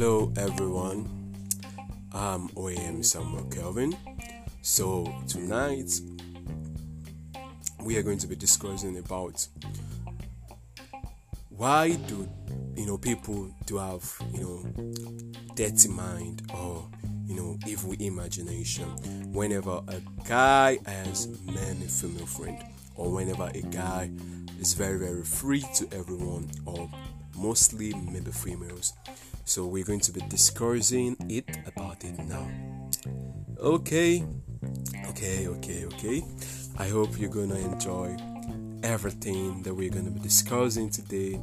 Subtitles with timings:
[0.00, 1.06] Hello everyone,
[2.14, 3.94] I'm OAM Samuel Kelvin.
[4.62, 5.92] So tonight
[7.82, 9.46] we are going to be discussing about
[11.50, 12.26] why do
[12.76, 16.88] you know people do have you know dirty mind or
[17.26, 18.88] you know evil imagination
[19.34, 22.56] whenever a guy has many female friend
[22.96, 24.10] or whenever a guy
[24.58, 26.88] is very very free to everyone or
[27.36, 28.94] mostly maybe females
[29.50, 32.48] so we're going to be discussing it about it now.
[33.58, 34.24] Okay,
[35.08, 36.22] okay, okay, okay.
[36.78, 38.16] I hope you're gonna enjoy
[38.84, 41.40] everything that we're gonna be discussing today,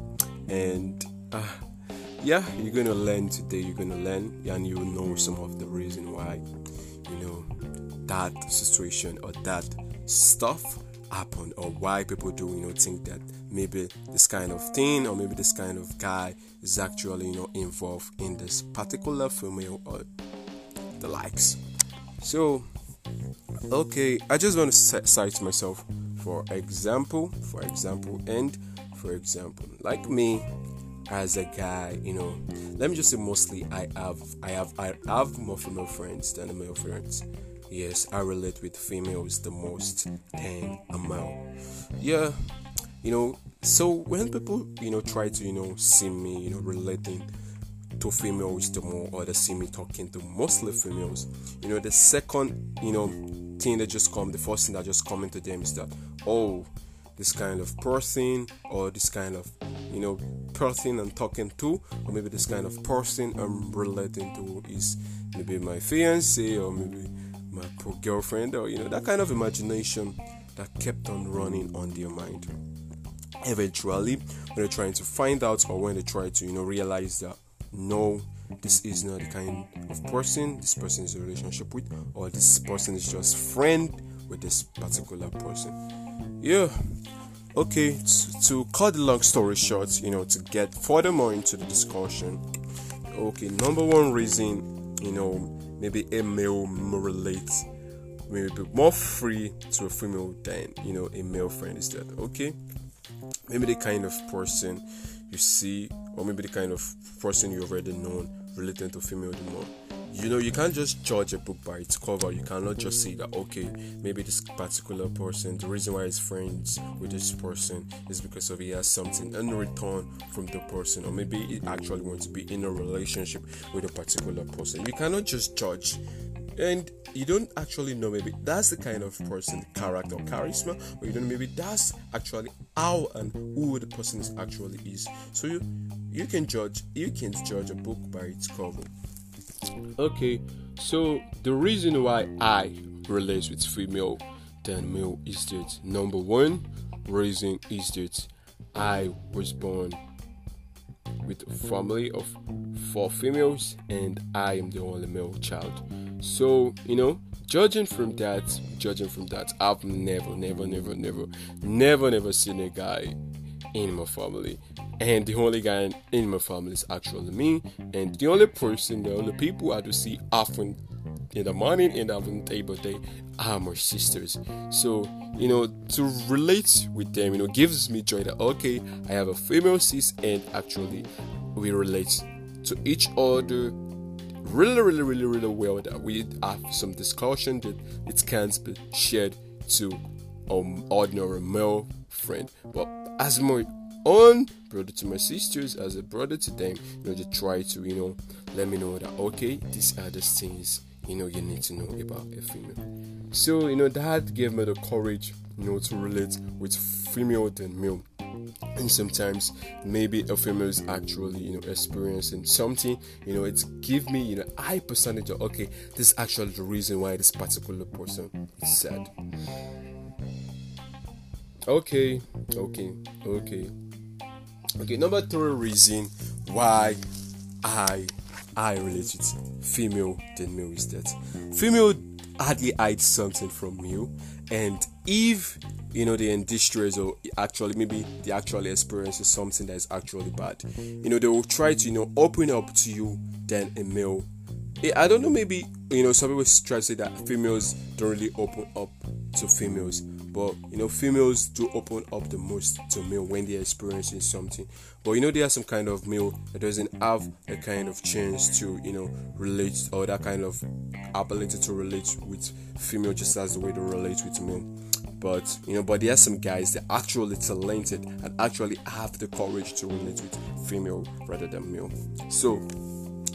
[0.47, 1.43] and uh,
[2.23, 3.59] yeah, you're gonna learn today.
[3.59, 6.39] You're gonna learn, and you will know some of the reason why
[7.09, 7.45] you know
[8.05, 9.67] that situation or that
[10.05, 10.80] stuff
[11.11, 15.16] happened or why people do you know think that maybe this kind of thing or
[15.16, 20.02] maybe this kind of guy is actually you know involved in this particular female or
[20.99, 21.58] the likes.
[22.22, 22.64] So
[23.72, 24.77] okay i just want to
[25.08, 25.83] cite myself
[26.17, 28.58] for example for example and
[28.95, 30.42] for example like me
[31.09, 32.38] as a guy you know.
[32.77, 36.58] Let me just say mostly i have i have i have more female friends than
[36.58, 37.23] male friends.
[37.69, 41.53] Yes i relate with females the most than a male
[41.99, 42.31] yeah
[43.03, 46.59] you know so when people you know try to you know see me you know
[46.59, 47.21] relating
[47.99, 51.27] to females the more or they see me talking to mostly females
[51.61, 53.08] you know the second you know
[53.59, 55.89] thing that just come the first thing that just come into them is that
[56.25, 56.66] oh
[57.18, 59.52] this kind of person or this kind of
[59.92, 60.20] you know
[60.54, 64.98] person I'm talking to or maybe this kind of person I'm relating to is
[65.36, 67.10] maybe my fiance or maybe
[67.52, 67.66] my
[68.02, 70.16] girlfriend or you know that kind of imagination
[70.56, 72.48] that kept on running on their mind.
[73.45, 77.20] Eventually when they're trying to find out or when they try to you know realize
[77.20, 77.36] that
[77.73, 78.22] no
[78.62, 82.60] this is not the kind of person this person is a relationship with or this
[82.60, 86.07] person is just friend with this particular person
[86.42, 86.70] yeah.
[87.55, 91.65] Okay to, to cut the long story short you know to get furthermore into the
[91.65, 92.39] discussion
[93.17, 95.39] okay number one reason you know
[95.80, 97.65] maybe a male relates
[98.30, 102.53] maybe more free to a female than you know a male friend is that okay?
[103.49, 104.81] Maybe the kind of person
[105.31, 106.81] you see or maybe the kind of
[107.21, 109.65] person you already known relating to female the more
[110.14, 112.32] you know you can't just judge a book by its cover.
[112.32, 113.70] You cannot just say that okay
[114.02, 118.60] maybe this particular person the reason why he's friends with this person is because of
[118.60, 122.52] he has something in return from the person or maybe he actually wants to be
[122.54, 124.86] in a relationship with a particular person.
[124.86, 125.98] You cannot just judge.
[126.60, 131.06] And you don't actually know maybe that's the kind of person character or charisma or
[131.06, 135.07] you don't know maybe that's actually how and who the person is actually is.
[135.34, 135.62] So you
[136.10, 138.81] you can judge you can judge a book by its cover
[140.00, 140.40] okay
[140.80, 142.72] so the reason why i
[143.07, 144.18] relate with female
[144.63, 146.66] than male is that number one
[147.07, 148.28] reason is that
[148.75, 149.92] i was born
[151.25, 152.25] with a family of
[152.92, 155.84] four females and I am the only male child.
[156.22, 158.44] So, you know, judging from that,
[158.78, 161.25] judging from that, I've never, never, never, never,
[161.62, 163.13] never, never seen a guy
[163.74, 164.60] in my family.
[165.00, 167.62] And the only guy in my family is actually me.
[167.94, 170.75] And the only person, the only people I do see often
[171.36, 172.98] in the morning and on the table day
[173.39, 174.39] are my sisters.
[174.69, 179.13] So, you know, to relate with them, you know, gives me joy that okay, I
[179.13, 181.06] have a female sis and actually
[181.56, 182.24] we relate
[182.63, 183.72] to each other
[184.44, 185.81] really, really, really, really well.
[185.81, 187.75] That we have some discussion that
[188.07, 189.36] it can't be shared
[189.69, 189.92] to
[190.50, 192.50] um ordinary male friend.
[192.74, 192.88] But
[193.19, 193.66] as my
[194.06, 197.81] own brother to my sisters, as a brother to them, you know, they try to,
[197.81, 198.18] you know,
[198.56, 201.86] let me know that okay, these are the things you know you need to know
[202.01, 202.75] about a female.
[203.31, 207.80] So you know that gave me the courage, you know, to relate with female than
[207.80, 208.04] male.
[208.75, 209.53] And sometimes
[209.83, 214.36] maybe a female is actually, you know, experiencing something, you know, it's give me, you
[214.38, 218.77] know, high percentage of okay, this is actually the reason why this particular person is
[218.77, 219.09] sad.
[221.67, 222.21] Okay,
[222.55, 222.93] okay,
[223.25, 223.69] okay.
[224.79, 226.05] Okay, number three reason
[226.51, 226.95] why
[227.61, 228.07] I
[228.55, 231.13] I relate with female than male is that
[231.53, 231.93] female
[232.39, 234.09] hardly hide something from you.
[234.49, 235.59] And if
[235.91, 240.29] you know the industries or actually maybe the actual experience is something that is actually
[240.31, 243.83] bad you know they will try to you know open up to you than a
[243.83, 244.23] male.
[244.83, 248.09] Eh, I don't know, maybe you know, some people try to say that females don't
[248.09, 248.89] really open up
[249.37, 250.01] to females,
[250.38, 254.68] but you know, females do open up the most to male when they're experiencing something.
[255.04, 258.04] But you know, there are some kind of male that doesn't have a kind of
[258.04, 260.63] chance to you know relate or that kind of
[261.16, 264.62] ability to relate with female just as the way they relate with male.
[265.13, 269.25] But you know, but there are some guys that actually talented and actually have the
[269.30, 271.89] courage to relate with female rather than male.
[272.30, 272.62] So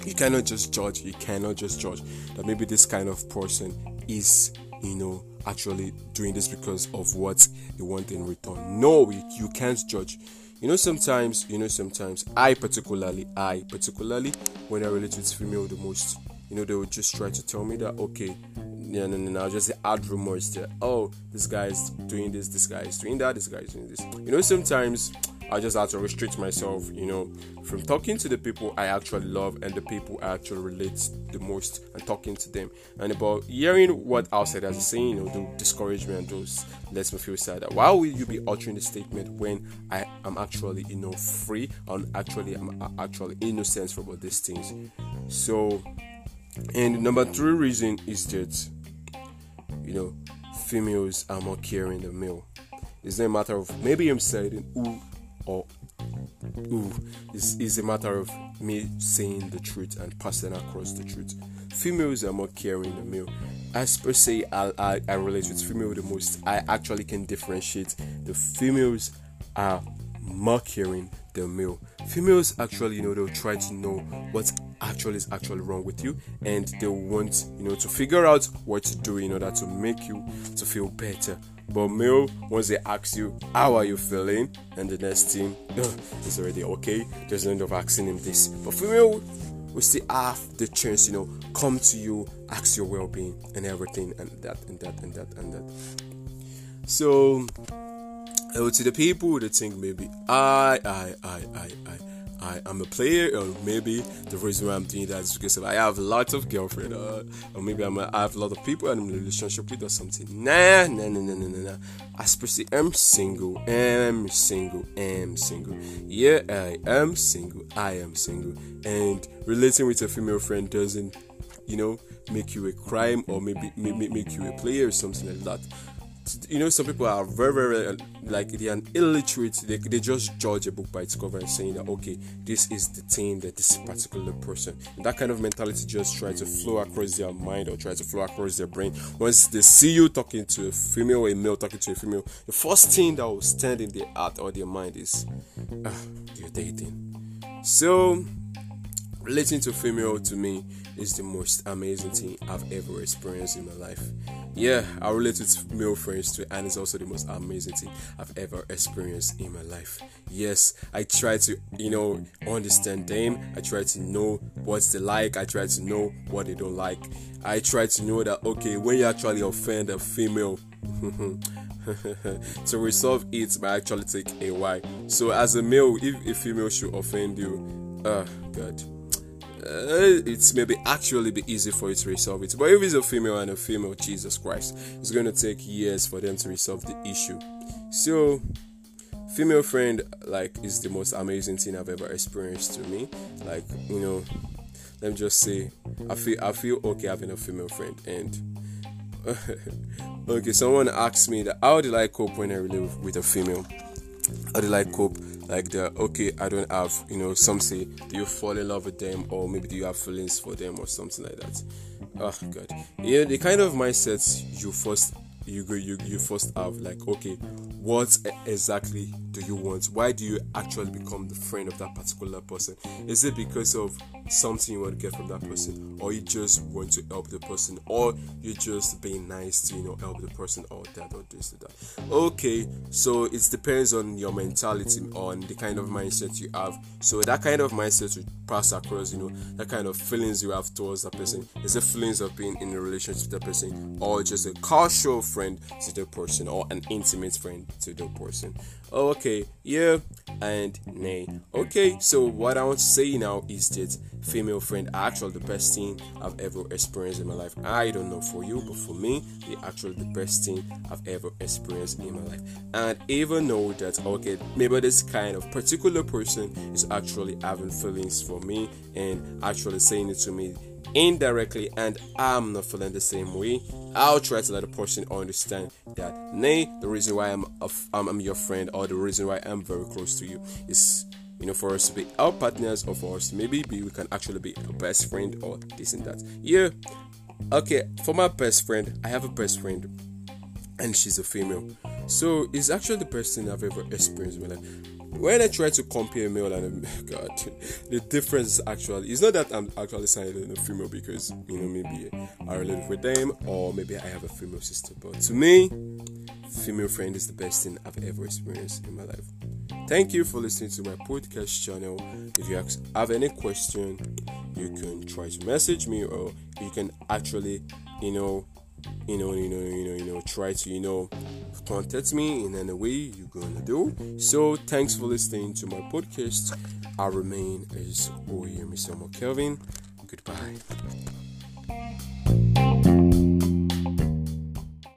[0.05, 2.03] you cannot just judge you cannot just judge
[2.37, 3.75] that maybe this kind of person
[4.09, 7.47] is you know actually doing this because of what
[7.79, 8.81] you want in return.
[8.81, 10.19] No you, can't judge.
[10.61, 14.33] You know sometimes you know sometimes i particularly i particularly
[14.69, 16.19] when i relate with female the most
[16.49, 19.49] you know they would just try to tell me that okay no no no no
[19.51, 20.69] just add rumors there.
[20.81, 23.89] Oh this guy is doing this this guy is doing that this guy is doing
[23.89, 24.01] this.
[24.25, 25.13] You know sometimes
[25.53, 27.31] I just had to restrict myself, you know,
[27.63, 31.39] from talking to the people I actually love and the people I actually relate the
[31.41, 32.71] most and talking to them.
[32.99, 37.37] And about hearing what outsiders are saying, you know, the discouragement, those lets me feel
[37.37, 37.65] sad.
[37.75, 42.11] Why will you be uttering the statement when I am actually, you know, free and
[42.17, 44.91] actually I'm actually innocent from all these things?
[45.29, 45.83] So,
[46.75, 48.69] and number three reason is that,
[49.85, 50.17] you know,
[50.65, 52.47] females are more caring than male.
[53.05, 55.01] It's not a matter of maybe I'm saying, ooh,
[55.47, 55.67] or
[56.71, 56.93] ooh,
[57.35, 58.31] it's, a matter of
[58.61, 61.35] me saying the truth and passing across the truth.
[61.73, 63.29] Females are more caring than male.
[63.75, 66.41] As per se, I, I, I relate with female the most.
[66.47, 67.97] I actually can differentiate.
[68.25, 69.13] The females
[69.57, 69.83] are
[70.21, 71.81] more caring than male.
[72.07, 73.99] Females actually, you know, they'll try to know
[74.33, 78.45] what actually is actually wrong with you, and they want, you know, to figure out
[78.65, 80.25] what to do in order to make you
[80.57, 84.51] to feel better but male, once they ask you, how are you feeling?
[84.77, 85.57] And the next thing
[86.27, 87.05] is already okay.
[87.29, 88.49] There's no end of asking him this.
[88.49, 89.23] But female,
[89.73, 93.65] we still have the chance, you know, come to you, ask your well being and
[93.65, 96.03] everything, and that, and that, and that, and that.
[96.87, 97.47] So,
[98.55, 102.12] to the people that think maybe I, I, I, I, I,
[102.43, 105.75] I am a player, or maybe the reason why I'm doing that is because I
[105.75, 107.23] have lots of girlfriend, uh,
[107.55, 109.83] or maybe I'm a, I have a lot of people I'm in a relationship with
[109.83, 110.27] or something.
[110.31, 111.71] Nah, nah, nah, nah, nah, nah.
[111.71, 111.77] nah.
[112.19, 112.37] As
[112.73, 115.77] I'm single, am single, am single.
[116.07, 121.17] Yeah, I am single, I am single, and relating with a female friend doesn't,
[121.67, 121.99] you know,
[122.33, 125.61] make you a crime or maybe make, make you a player or something like that
[126.49, 129.55] you know some people are very very like they're illiterate.
[129.67, 132.89] They, they just judge a book by its cover and saying that okay this is
[132.89, 136.79] the thing that this particular person and that kind of mentality just try to flow
[136.79, 138.93] across their mind or try to flow across their brain.
[139.19, 142.25] Once they see you talking to a female or a male talking to a female
[142.47, 145.27] the first thing that will stand in their heart or their mind is
[145.87, 145.95] ah,
[146.37, 147.61] you're dating.
[147.65, 148.25] So
[149.23, 150.65] relating to female to me
[150.97, 154.01] is the most amazing thing I've ever experienced in my life.
[154.55, 158.37] Yeah, I relate with male friends too, and it's also the most amazing thing I've
[158.37, 160.01] ever experienced in my life.
[160.31, 163.39] Yes, I try to, you know, understand them.
[163.57, 165.37] I try to know what they like.
[165.37, 167.03] I try to know what they don't like.
[167.45, 170.59] I try to know that okay, when you actually offend a female.
[172.67, 174.81] to resolve it might actually take a while.
[175.09, 178.81] So, as a male, if a female should offend you, oh god,
[179.65, 182.55] uh, it's maybe actually be easy for you to resolve it.
[182.59, 186.07] But if it's a female and a female, Jesus Christ, it's going to take years
[186.07, 187.39] for them to resolve the issue.
[187.91, 188.41] So,
[189.35, 193.09] female friend like is the most amazing thing I've ever experienced to me.
[193.45, 194.25] Like you know,
[195.01, 195.71] let me just say,
[196.09, 198.39] I feel I feel okay having a female friend and.
[200.29, 203.65] okay, someone asked me that how did I cope when I live with a female?
[204.53, 205.17] How did I cope?
[205.49, 208.85] Like the okay i don't have you know some say do you fall in love
[208.85, 211.63] with them or maybe do you have feelings for them or something like that?
[212.21, 212.67] Oh god.
[213.03, 217.37] Yeah the kind of mindsets you first you go you, you first have like okay
[217.83, 219.87] what exactly do you want?
[219.87, 222.77] Why do you actually become the friend of that particular person?
[223.09, 226.63] Is it because of something you want to get from that person or you just
[226.65, 230.29] want to help the person or you just being nice to you know help the
[230.29, 232.13] person or that or this or that.
[232.13, 236.77] Okay so it depends on your mentality on the kind of mindset you have.
[237.01, 240.51] So that kind of mindset will pass across you know that kind of feelings you
[240.51, 243.97] have towards that person is it feelings of being in a relationship with that person
[244.01, 248.55] or just a casual friend to the person or an intimate friend to the person
[248.95, 249.99] Oh, okay yeah
[250.41, 255.33] and nay okay so what i want to say now is that female friend actually
[255.33, 257.55] the best thing I've ever experienced in my life.
[257.65, 261.31] I don't know for you, but for me, the actually the best thing I've ever
[261.41, 262.41] experienced in my life.
[262.75, 268.23] And even know that okay, maybe this kind of particular person is actually having feelings
[268.23, 270.55] for me and actually saying it to me
[270.95, 273.61] indirectly and I'm not feeling the same way,
[273.95, 278.09] I'll try to let the person understand that, nay, the reason why I'm, a, I'm,
[278.09, 281.07] I'm your friend or the reason why I'm very close to you is
[281.43, 284.07] you know, for us to be our partners or for us maybe be, we can
[284.13, 286.23] actually be a best friend or this and that.
[286.41, 286.69] Yeah.
[287.51, 289.91] Okay, for my best friend, I have a best friend
[290.79, 291.77] and she's a female.
[292.07, 294.65] So it's actually the best thing I've ever experienced in my life.
[295.13, 297.31] When I try to compare male and a god,
[297.91, 301.69] the difference is actually it's not that I'm actually signing a female because you know
[301.69, 302.11] maybe
[302.49, 304.95] I relate with them or maybe I have a female sister.
[305.01, 305.69] But to me,
[306.51, 309.25] female friend is the best thing I've ever experienced in my life.
[309.89, 312.01] Thank you for listening to my podcast channel.
[312.39, 312.63] If you
[312.95, 313.99] have any question,
[314.55, 317.63] you can try to message me or you can actually,
[318.01, 318.47] you know,
[319.07, 321.09] you know, you know, you know, you know, try to, you know,
[321.67, 323.95] contact me in any way you're gonna do.
[324.19, 326.57] So thanks for listening to my podcast.
[326.99, 329.13] I remain as Oye Mr.
[329.19, 329.59] Kelvin.
[330.07, 331.12] Goodbye.